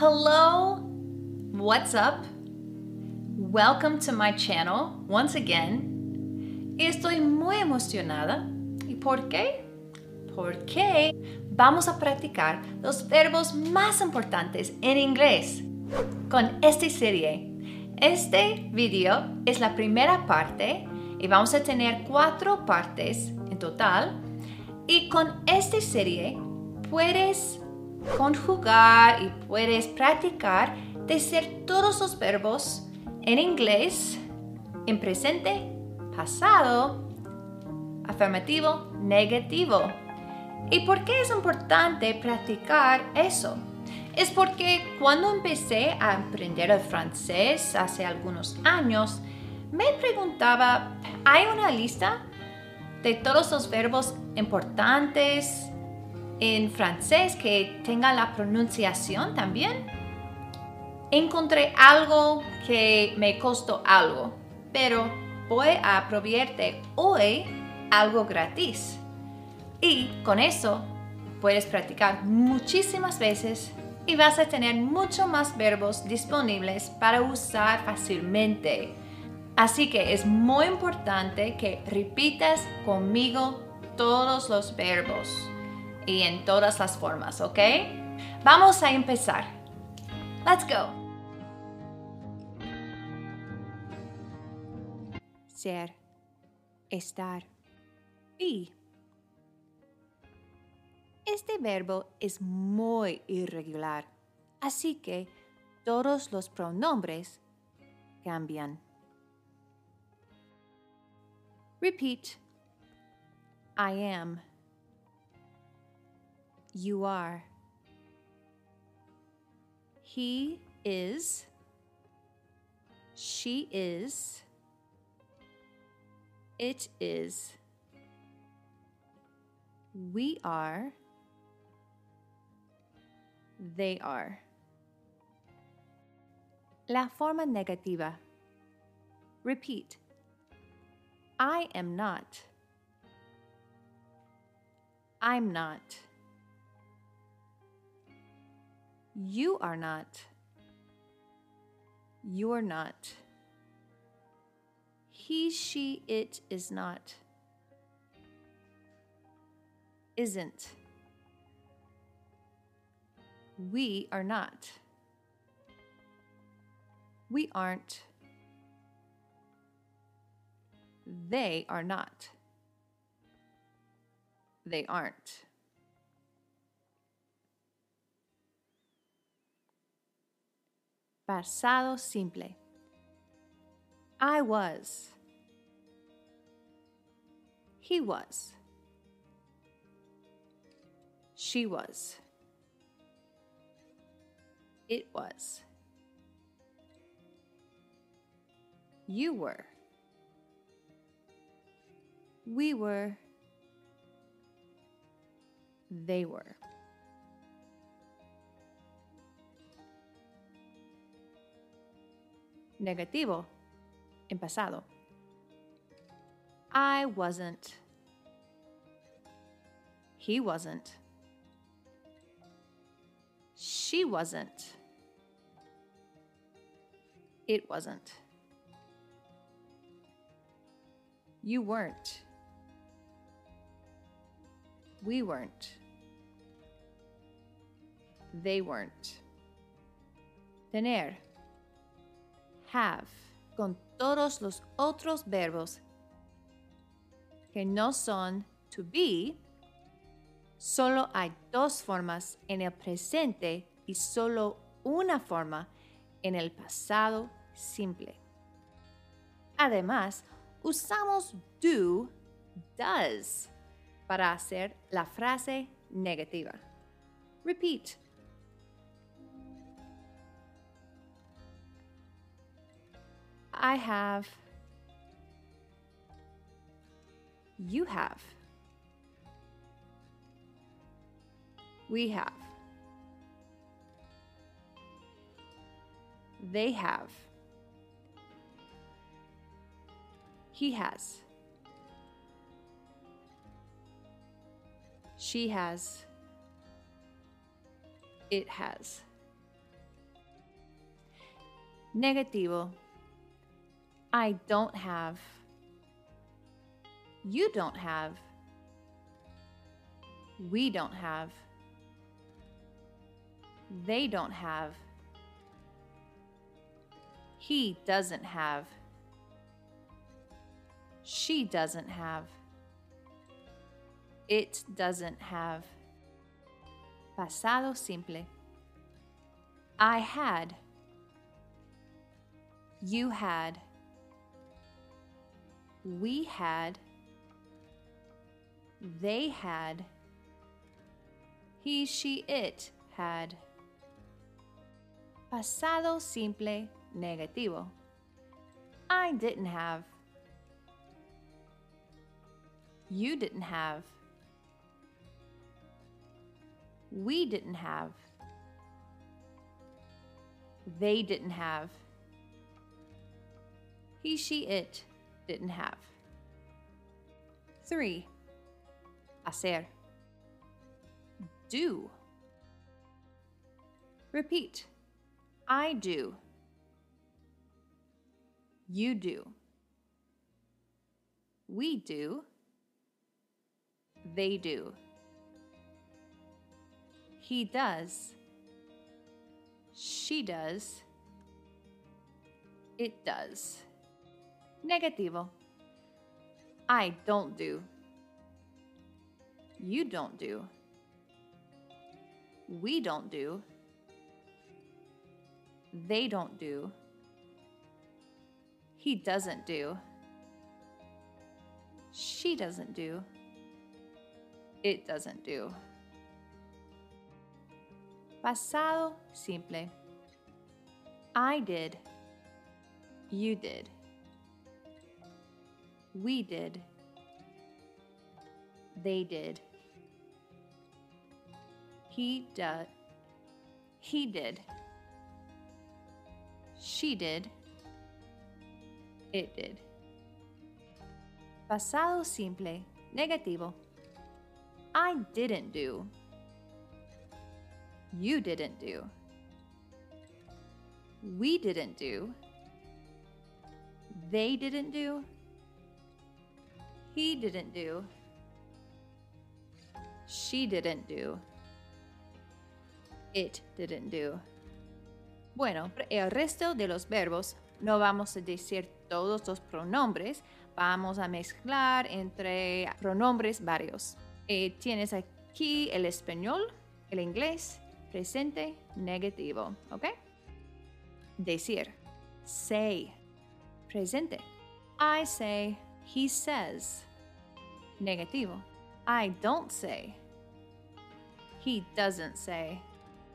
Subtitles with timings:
[0.00, 0.76] Hello,
[1.50, 2.24] what's up?
[3.36, 6.76] Welcome to my channel once again.
[6.78, 8.48] Estoy muy emocionada.
[8.86, 9.64] ¿Y por qué?
[10.36, 11.12] Porque
[11.50, 15.64] vamos a practicar los verbos más importantes en inglés
[16.30, 17.50] con esta serie.
[17.96, 20.86] Este video es la primera parte
[21.18, 24.22] y vamos a tener cuatro partes en total.
[24.86, 26.38] Y con esta serie
[26.88, 27.58] puedes
[28.16, 30.74] conjugar y puedes practicar
[31.06, 32.86] decir todos los verbos
[33.22, 34.18] en inglés
[34.86, 35.70] en presente,
[36.16, 37.08] pasado,
[38.06, 39.82] afirmativo, negativo.
[40.70, 43.56] ¿Y por qué es importante practicar eso?
[44.16, 49.20] Es porque cuando empecé a aprender el francés hace algunos años,
[49.70, 52.22] me preguntaba, ¿hay una lista
[53.02, 55.70] de todos los verbos importantes
[56.40, 59.86] en francés que tenga la pronunciación también.
[61.10, 64.32] Encontré algo que me costó algo,
[64.72, 65.10] pero
[65.48, 67.44] voy a proveerte hoy
[67.90, 68.98] algo gratis.
[69.80, 70.82] Y con eso
[71.40, 73.72] puedes practicar muchísimas veces
[74.06, 78.94] y vas a tener mucho más verbos disponibles para usar fácilmente.
[79.56, 83.60] Así que es muy importante que repitas conmigo
[83.96, 85.48] todos los verbos
[86.08, 87.58] y en todas las formas, ¿ok?
[88.42, 89.44] Vamos a empezar.
[90.46, 90.88] Let's go.
[95.46, 95.94] Ser,
[96.88, 97.44] estar
[98.38, 98.72] y.
[101.26, 104.06] Este verbo es muy irregular,
[104.62, 105.28] así que
[105.84, 107.38] todos los pronombres
[108.24, 108.80] cambian.
[111.82, 112.38] Repeat.
[113.76, 114.47] I am.
[116.74, 117.42] You are.
[120.02, 121.46] He is.
[123.14, 124.42] She is.
[126.58, 127.52] It is.
[130.12, 130.92] We are.
[133.76, 134.40] They are.
[136.88, 138.14] La forma negativa.
[139.44, 139.98] Repeat.
[141.38, 142.42] I am not.
[145.20, 145.98] I'm not.
[149.20, 150.20] You are not.
[152.22, 153.12] You're not.
[155.10, 157.16] He, she, it is not.
[160.16, 160.68] Isn't.
[163.72, 164.70] We are not.
[167.28, 168.02] We aren't.
[171.28, 172.28] They are not.
[174.64, 175.47] They aren't.
[181.28, 182.48] Pasado simple.
[184.18, 185.10] I was.
[187.80, 188.54] He was.
[191.34, 192.16] She was.
[194.88, 195.60] It was.
[199.06, 199.66] You were.
[202.46, 203.18] We were.
[205.90, 206.56] They were.
[212.80, 213.44] Negativo.
[214.30, 214.84] En pasado.
[216.72, 217.76] I wasn't.
[220.18, 220.96] He wasn't.
[223.56, 224.74] She wasn't.
[227.46, 228.12] It wasn't.
[231.42, 232.20] You weren't.
[235.02, 235.78] We weren't.
[238.34, 239.20] They weren't.
[240.70, 241.16] Tener
[242.72, 243.06] have
[243.56, 245.80] con todos los otros verbos
[247.52, 249.36] que no son to be,
[250.56, 255.68] solo hay dos formas en el presente y solo una forma
[256.22, 258.14] en el pasado simple.
[259.56, 260.22] Además,
[260.62, 262.08] usamos do,
[262.76, 263.50] does,
[264.06, 266.52] para hacer la frase negativa.
[267.44, 268.07] Repeat.
[273.60, 274.28] I have.
[277.58, 278.22] You have.
[281.90, 282.32] We have.
[286.52, 287.10] They have.
[290.52, 291.18] He has.
[295.16, 296.04] She has.
[298.30, 299.00] It has.
[301.96, 302.70] Negativo.
[304.12, 305.18] I don't have.
[307.24, 308.12] You don't have.
[310.50, 311.30] We don't have.
[313.84, 314.72] They don't have.
[317.38, 318.64] He doesn't have.
[321.02, 322.24] She doesn't have.
[324.28, 325.64] It doesn't have.
[327.16, 328.24] Pasado simple.
[329.78, 330.54] I had.
[332.80, 333.58] You had.
[335.96, 336.78] We had.
[339.00, 339.84] They had.
[341.62, 343.34] He, she, it had.
[345.30, 347.66] Pasado simple negativo.
[348.90, 349.82] I didn't have.
[352.90, 353.82] You didn't have.
[356.90, 357.92] We didn't have.
[360.78, 361.70] They didn't have.
[364.02, 364.84] He, she, it
[365.28, 365.76] didn't have.
[367.66, 368.04] 3.
[369.24, 369.66] Hacer.
[371.48, 371.90] Do.
[374.10, 374.66] Repeat.
[375.46, 376.14] I do.
[378.70, 379.28] You do.
[381.46, 382.24] We do.
[384.14, 384.72] They do.
[387.20, 388.14] He does.
[389.74, 390.82] She does.
[392.78, 393.58] It does.
[394.68, 395.28] Negativo.
[396.68, 397.62] I don't do.
[399.58, 400.44] You don't do.
[402.60, 403.42] We don't do.
[405.86, 406.70] They don't do.
[408.76, 409.76] He doesn't do.
[411.92, 413.02] She doesn't do.
[414.62, 415.52] It doesn't do.
[418.22, 419.68] Pasado simple.
[421.14, 421.78] I did.
[423.10, 423.70] You did.
[426.02, 426.62] We did.
[428.84, 429.40] They did.
[431.88, 432.66] He did.
[433.80, 434.40] He did.
[436.60, 437.28] She did.
[439.12, 439.58] It did.
[441.48, 442.60] Pasado simple.
[442.94, 443.52] Negativo.
[444.74, 445.86] I didn't do.
[447.98, 448.84] You didn't do.
[451.18, 452.12] We didn't do.
[454.10, 455.04] They didn't do.
[456.98, 457.84] He didn't do.
[460.08, 461.16] She didn't do.
[463.14, 464.20] It didn't do.
[465.36, 470.24] Bueno, el resto de los verbos no vamos a decir todos los pronombres,
[470.56, 473.96] vamos a mezclar entre pronombres varios.
[474.26, 476.52] Eh, tienes aquí el español,
[476.90, 477.60] el inglés,
[477.92, 479.84] presente, negativo, ¿ok?
[481.16, 481.72] Decir,
[482.24, 482.92] say,
[483.68, 484.18] presente.
[484.80, 486.87] I say, he says.
[487.82, 488.40] Negativo.
[488.86, 489.94] I don't say.
[491.40, 492.60] He doesn't say.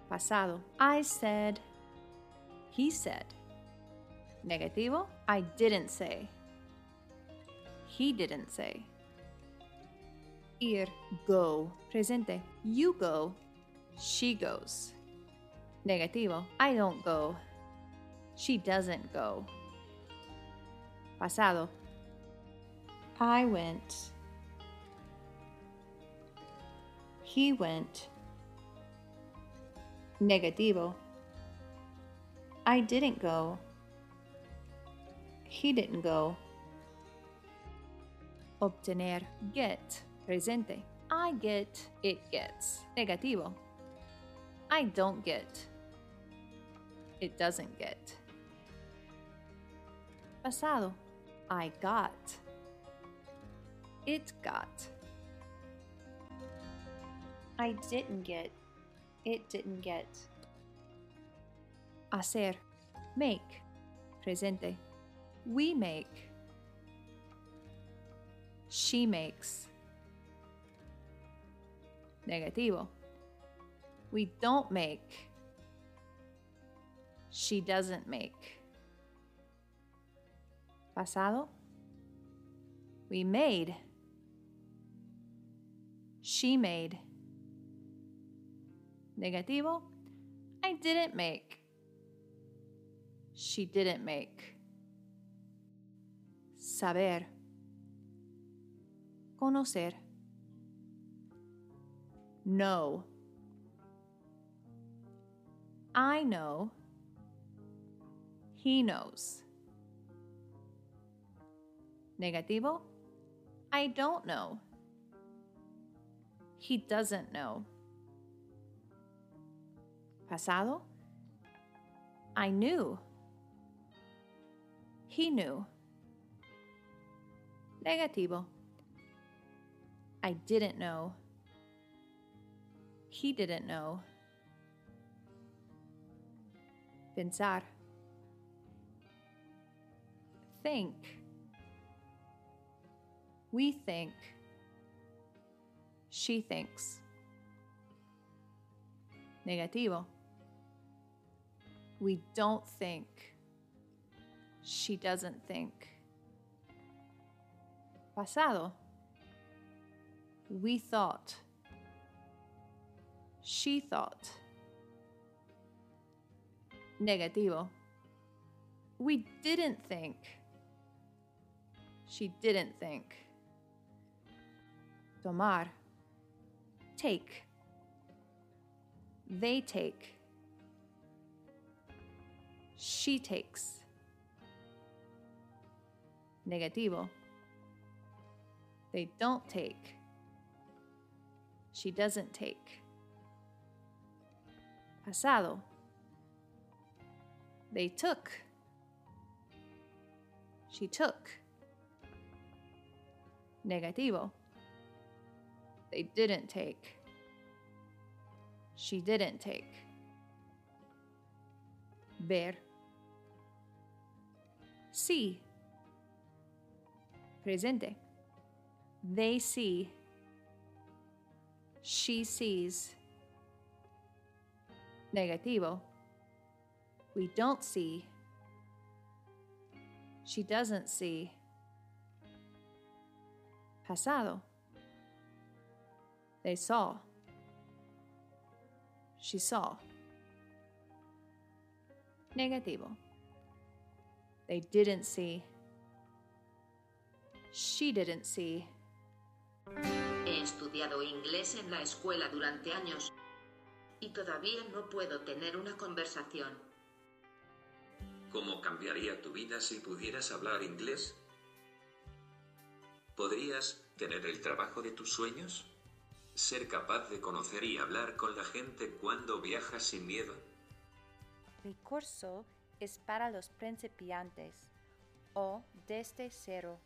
[0.09, 0.61] Pasado.
[0.79, 1.59] I said.
[2.69, 3.25] He said.
[4.47, 5.07] Negativo.
[5.27, 6.29] I didn't say.
[7.85, 8.85] He didn't say.
[10.59, 10.87] Ir.
[11.27, 11.71] Go.
[11.91, 12.41] Presente.
[12.63, 13.33] You go.
[13.99, 14.93] She goes.
[15.85, 16.45] Negativo.
[16.59, 17.35] I don't go.
[18.35, 19.45] She doesn't go.
[21.19, 21.69] Pasado.
[23.19, 24.12] I went.
[27.33, 28.09] He went.
[30.21, 30.93] Negativo.
[32.63, 33.57] I didn't go.
[35.45, 36.37] He didn't go.
[38.61, 39.23] Obtener.
[39.51, 40.03] Get.
[40.27, 40.83] Presente.
[41.09, 41.81] I get.
[42.03, 42.81] It gets.
[42.95, 43.51] Negativo.
[44.69, 45.65] I don't get.
[47.19, 48.15] It doesn't get.
[50.43, 50.93] Pasado.
[51.49, 52.37] I got.
[54.05, 54.92] It got.
[57.59, 58.49] I didn't get.
[59.25, 60.07] It didn't get.
[62.11, 62.53] Hacer.
[63.15, 63.61] Make.
[64.23, 64.77] Presente.
[65.45, 66.29] We make.
[68.69, 69.67] She makes.
[72.27, 72.87] Negativo.
[74.11, 75.29] We don't make.
[77.29, 78.59] She doesn't make.
[80.95, 81.49] Pasado.
[83.09, 83.75] We made.
[86.21, 86.97] She made.
[89.23, 89.81] Negativo.
[90.61, 91.61] I didn't make.
[93.33, 94.57] She didn't make.
[96.57, 97.25] Saber.
[99.39, 99.93] Conocer.
[102.43, 103.05] Know.
[105.95, 106.71] I know.
[108.55, 109.41] He knows.
[112.19, 112.81] Negativo.
[113.71, 114.59] I don't know.
[116.57, 117.65] He doesn't know.
[120.33, 120.81] Pasado.
[122.35, 122.97] I knew.
[125.05, 125.63] He knew.
[127.85, 128.43] Negativo.
[130.23, 131.13] I didn't know.
[133.09, 133.99] He didn't know.
[137.15, 137.61] Pensar.
[140.63, 140.95] Think.
[143.51, 144.13] We think.
[146.09, 147.01] She thinks.
[149.45, 150.05] Negativo.
[152.03, 153.07] We don't think.
[154.61, 155.87] She doesn't think.
[158.13, 158.73] Pasado.
[160.49, 161.33] We thought.
[163.41, 164.29] She thought.
[167.01, 167.69] Negativo.
[168.99, 170.17] We didn't think.
[172.05, 173.15] She didn't think.
[175.23, 175.71] Tomar.
[176.97, 177.43] Take.
[179.29, 180.17] They take.
[182.85, 183.79] She takes.
[186.45, 187.07] Negativo.
[188.91, 189.95] They don't take.
[191.71, 192.83] She doesn't take.
[195.05, 195.61] Pasado.
[197.71, 198.29] They took.
[200.69, 201.29] She took.
[203.65, 204.29] Negativo.
[205.89, 206.99] They didn't take.
[208.75, 209.71] She didn't take.
[212.19, 212.53] Ver.
[214.93, 215.41] See.
[217.43, 217.95] Presente.
[219.03, 219.91] They see.
[221.81, 222.95] She sees.
[225.13, 225.79] Negativo.
[227.15, 228.05] We don't see.
[230.23, 231.31] She doesn't see.
[233.87, 234.41] Pasado.
[236.43, 236.97] They saw.
[239.17, 239.75] She saw.
[242.37, 242.95] Negativo.
[244.47, 245.43] They didn't see.
[247.51, 248.67] She didn't see.
[250.25, 253.11] He estudiado inglés en la escuela durante años
[253.99, 256.57] y todavía no puedo tener una conversación.
[258.31, 261.15] ¿Cómo cambiaría tu vida si pudieras hablar inglés?
[263.15, 265.65] ¿Podrías tener el trabajo de tus sueños?
[266.33, 270.33] ¿Ser capaz de conocer y hablar con la gente cuando viajas sin miedo?
[271.63, 272.43] Mi curso
[272.83, 274.53] es para los principiantes
[275.33, 276.79] o desde cero.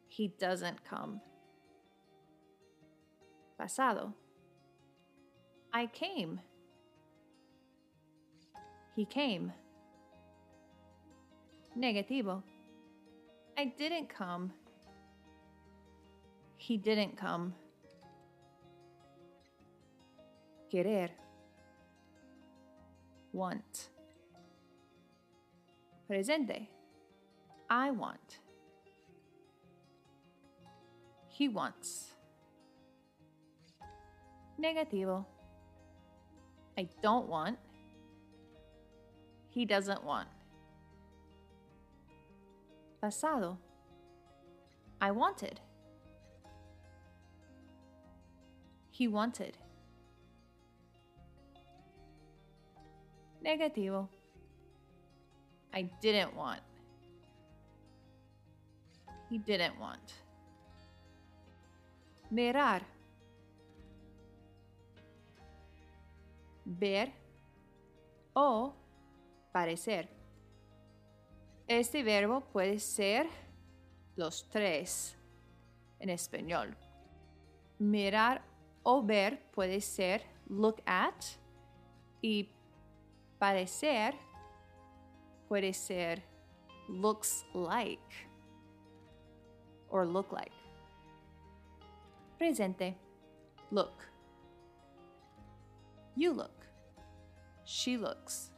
[0.07, 1.19] He doesn't come.
[3.59, 4.13] Pasado.
[5.73, 6.39] I came.
[8.95, 9.51] He came.
[11.77, 12.41] Negativo.
[13.57, 14.53] I didn't come.
[16.55, 17.53] He didn't come.
[20.71, 21.09] Querer.
[23.33, 23.89] Want.
[26.07, 26.67] Presente.
[27.69, 28.39] I want.
[31.27, 32.13] He wants.
[34.61, 35.25] Negativo.
[36.77, 37.57] I don't want.
[39.49, 40.27] He doesn't want.
[43.01, 43.57] Pasado.
[45.01, 45.59] I wanted.
[48.91, 49.57] He wanted.
[53.43, 54.07] Negativo.
[55.75, 56.61] I didn't want.
[59.29, 60.13] He didn't want.
[62.31, 62.81] Mirar.
[66.65, 67.11] Ver
[68.33, 68.73] o
[69.51, 70.07] parecer.
[71.67, 73.27] Este verbo puede ser
[74.15, 75.17] los tres
[75.99, 76.75] en español.
[77.79, 78.41] Mirar
[78.83, 81.21] o ver puede ser look at
[82.21, 82.49] y
[83.37, 84.15] parecer
[85.73, 86.17] ser
[86.89, 88.27] looks like
[89.89, 90.51] or look like.
[92.37, 92.95] Presente.
[93.71, 94.03] Look.
[96.15, 96.65] You look.
[97.63, 98.51] She looks.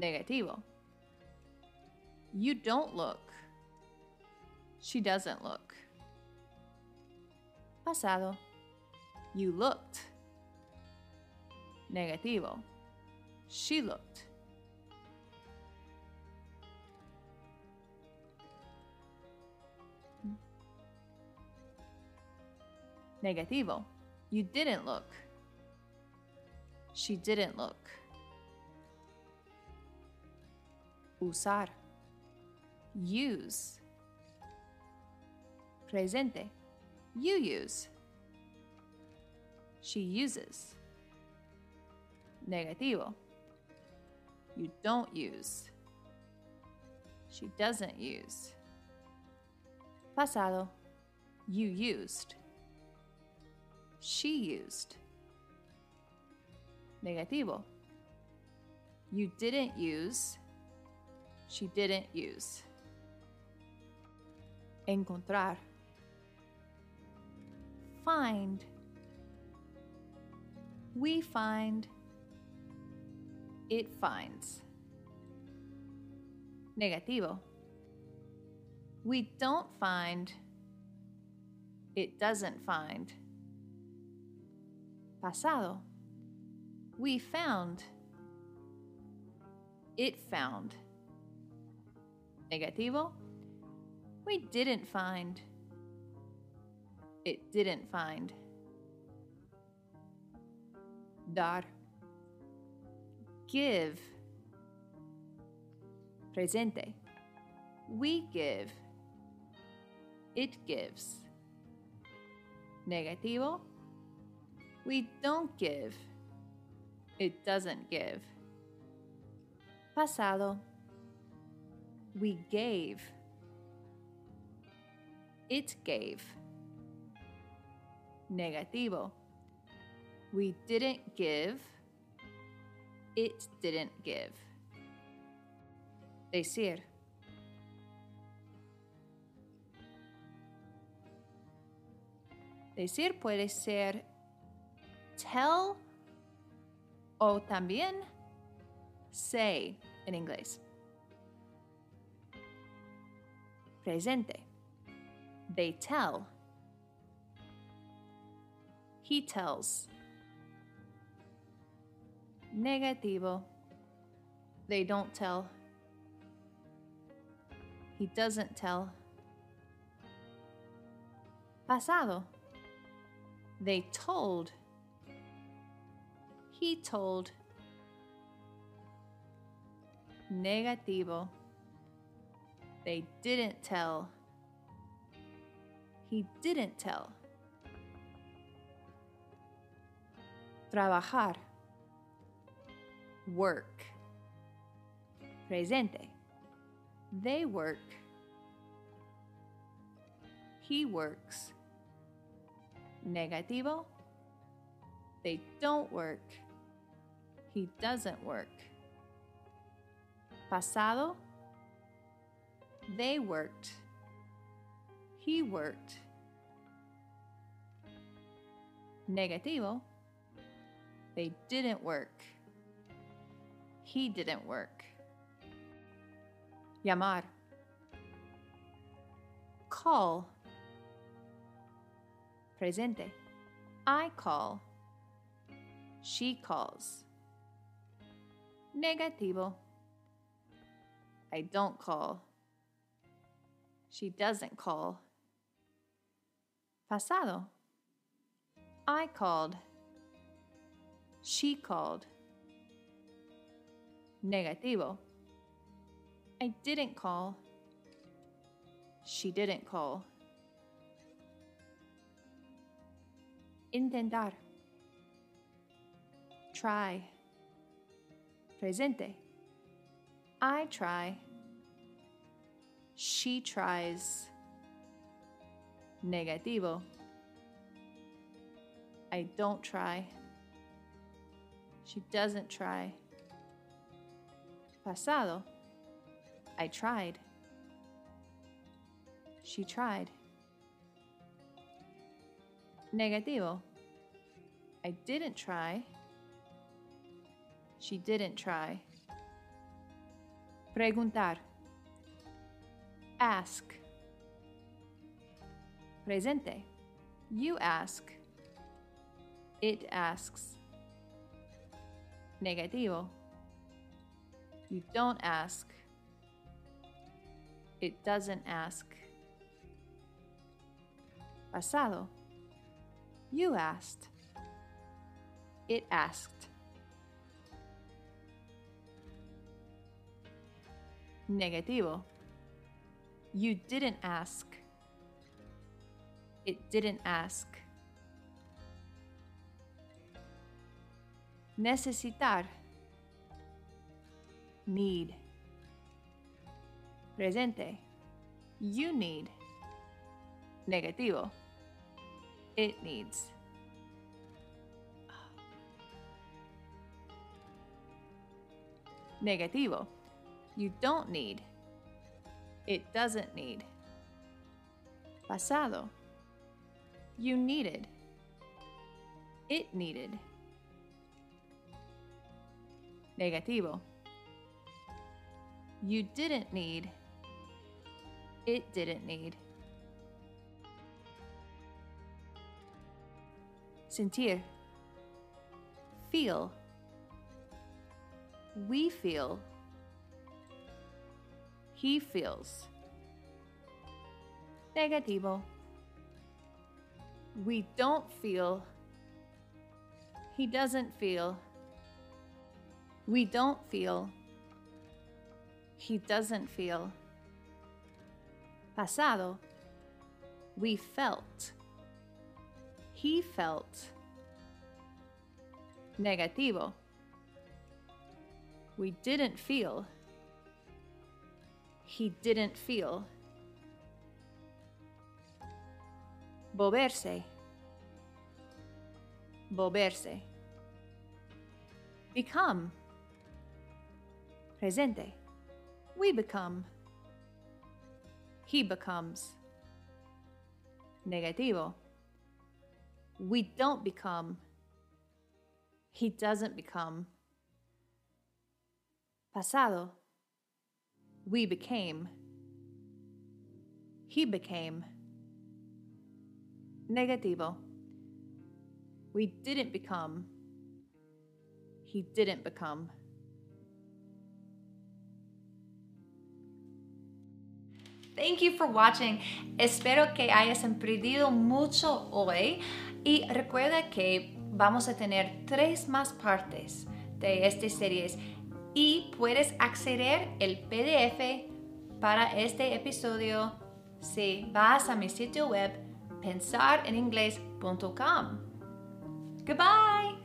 [0.00, 0.62] Negativo.
[2.32, 3.32] You don't look.
[4.80, 5.74] She doesn't look.
[7.84, 8.36] Pasado.
[9.34, 10.06] You looked.
[11.92, 12.62] Negativo.
[13.48, 14.29] She looked.
[23.22, 23.84] Negativo.
[24.30, 25.12] You didn't look.
[26.94, 27.88] She didn't look.
[31.22, 31.68] Usar.
[32.94, 33.80] Use.
[35.90, 36.48] Presente.
[37.14, 37.88] You use.
[39.80, 40.74] She uses.
[42.48, 43.14] Negativo.
[44.56, 45.70] You don't use.
[47.28, 48.54] She doesn't use.
[50.16, 50.68] Pasado.
[51.48, 52.34] You used.
[54.00, 54.96] She used.
[57.04, 57.62] Negativo.
[59.12, 60.38] You didn't use.
[61.48, 62.62] She didn't use.
[64.86, 65.56] Encontrar.
[68.04, 68.64] Find.
[70.94, 71.86] We find.
[73.68, 74.62] It finds.
[76.78, 77.38] Negativo.
[79.04, 80.32] We don't find.
[81.94, 83.12] It doesn't find.
[85.20, 85.80] Pasado.
[86.98, 87.84] We found.
[89.96, 90.74] It found.
[92.50, 93.12] Negativo.
[94.26, 95.40] We didn't find.
[97.24, 98.32] It didn't find.
[101.34, 101.62] Dar.
[103.46, 104.00] Give.
[106.34, 106.94] Presente.
[107.88, 108.70] We give.
[110.34, 111.16] It gives.
[112.88, 113.60] Negativo.
[114.90, 115.94] We don't give.
[117.20, 118.20] It doesn't give.
[119.94, 120.58] Pasado.
[122.20, 123.00] We gave.
[125.48, 126.20] It gave.
[128.32, 129.12] Negativo.
[130.32, 131.60] We didn't give.
[133.14, 134.32] It didn't give.
[136.32, 136.82] Decir.
[142.74, 144.09] Decir puede ser
[145.20, 145.76] tell
[147.20, 147.94] o también
[149.10, 150.58] say en inglés.
[153.84, 154.40] Presente.
[155.54, 156.26] They tell.
[159.02, 159.88] He tells.
[162.56, 163.42] Negativo.
[164.68, 165.48] They don't tell.
[167.98, 168.90] He doesn't tell.
[171.68, 172.24] Pasado.
[173.60, 174.52] They told.
[176.60, 177.32] He told.
[180.30, 181.26] Negativo.
[182.84, 184.10] They didn't tell.
[186.10, 187.10] He didn't tell.
[190.70, 191.34] Trabajar.
[193.34, 193.84] Work.
[195.48, 196.08] Presente.
[197.22, 197.78] They work.
[200.60, 201.52] He works.
[203.08, 203.86] Negativo.
[205.24, 206.20] They don't work.
[207.52, 208.48] He doesn't work.
[210.48, 211.16] Pasado.
[212.96, 213.72] They worked.
[215.18, 215.98] He worked.
[219.10, 219.80] Negativo.
[221.14, 222.22] They didn't work.
[223.82, 224.84] He didn't work.
[226.84, 227.22] Llamar.
[229.68, 230.28] Call.
[232.60, 233.10] Presente.
[233.86, 234.62] I call.
[236.02, 237.04] She calls.
[238.80, 239.52] Negativo.
[241.32, 242.24] I don't call.
[243.90, 245.02] She doesn't call.
[246.88, 247.46] Pasado.
[248.88, 249.54] I called.
[251.22, 252.06] She called.
[254.24, 254.96] Negativo.
[256.40, 257.36] I didn't call.
[259.04, 260.04] She didn't call.
[263.72, 264.32] Intentar.
[266.54, 267.04] Try.
[268.60, 269.14] Presente.
[270.42, 271.16] I try.
[272.94, 274.28] She tries.
[276.06, 276.82] Negativo.
[279.10, 280.06] I don't try.
[281.84, 282.92] She doesn't try.
[284.84, 285.42] Pasado.
[286.58, 287.18] I tried.
[289.42, 290.10] She tried.
[292.94, 293.60] Negativo.
[294.84, 295.82] I didn't try.
[297.90, 298.80] She didn't try.
[300.76, 301.38] Preguntar.
[303.18, 303.74] Ask.
[306.06, 306.62] Presente.
[307.32, 308.12] You ask.
[309.60, 310.54] It asks.
[312.40, 313.08] Negativo.
[314.70, 315.66] You don't ask.
[317.80, 318.86] It doesn't ask.
[321.52, 322.06] Pasado.
[323.32, 324.06] You asked.
[325.68, 326.49] It asked.
[331.30, 332.02] Negativo.
[333.32, 334.46] You didn't ask.
[336.44, 337.46] It didn't ask.
[341.56, 342.44] Necesitar.
[344.66, 345.14] Need.
[347.16, 347.78] Presente.
[348.58, 349.28] You need.
[350.66, 351.30] Negativo.
[352.56, 353.26] It needs.
[359.22, 359.99] Negativo.
[360.56, 361.40] You don't need.
[362.66, 363.64] It doesn't need.
[365.28, 365.88] Pasado.
[367.18, 367.86] You needed.
[369.48, 370.10] It needed.
[373.18, 373.80] Negativo.
[375.82, 376.90] You didn't need.
[378.46, 379.36] It didn't need.
[383.88, 384.40] Sentir.
[386.10, 386.52] Feel.
[388.68, 389.38] We feel.
[391.80, 392.68] He feels.
[394.76, 395.40] Negativo.
[397.42, 398.62] We don't feel.
[400.36, 401.38] He doesn't feel.
[403.06, 404.10] We don't feel.
[405.78, 406.92] He doesn't feel.
[408.76, 409.38] Pasado.
[410.58, 411.52] We felt.
[412.92, 413.86] He felt.
[415.98, 416.74] Negativo.
[418.76, 419.86] We didn't feel.
[421.90, 423.04] He didn't feel.
[426.56, 427.24] Volverse.
[429.52, 430.20] Volverse.
[432.14, 432.70] Become.
[434.60, 435.12] Presente.
[435.96, 436.64] We become.
[438.46, 439.34] He becomes.
[441.04, 441.74] Negativo.
[443.18, 444.38] We don't become.
[445.90, 447.06] He doesn't become.
[449.34, 449.90] Pasado.
[451.30, 452.08] We became.
[454.08, 454.84] He became.
[456.90, 457.54] Negativo.
[459.14, 460.24] We didn't become.
[461.84, 462.90] He didn't become.
[468.16, 469.20] Thank you for watching.
[469.56, 472.60] Espero que hayas aprendido mucho hoy
[473.04, 476.88] y recuerda que vamos a tener tres más partes
[477.20, 478.18] de estas series
[478.74, 481.48] y puedes acceder el PDF
[482.00, 483.52] para este episodio
[484.00, 485.72] si vas a mi sitio web
[486.22, 488.38] pensareningles.com.
[489.46, 490.19] Goodbye.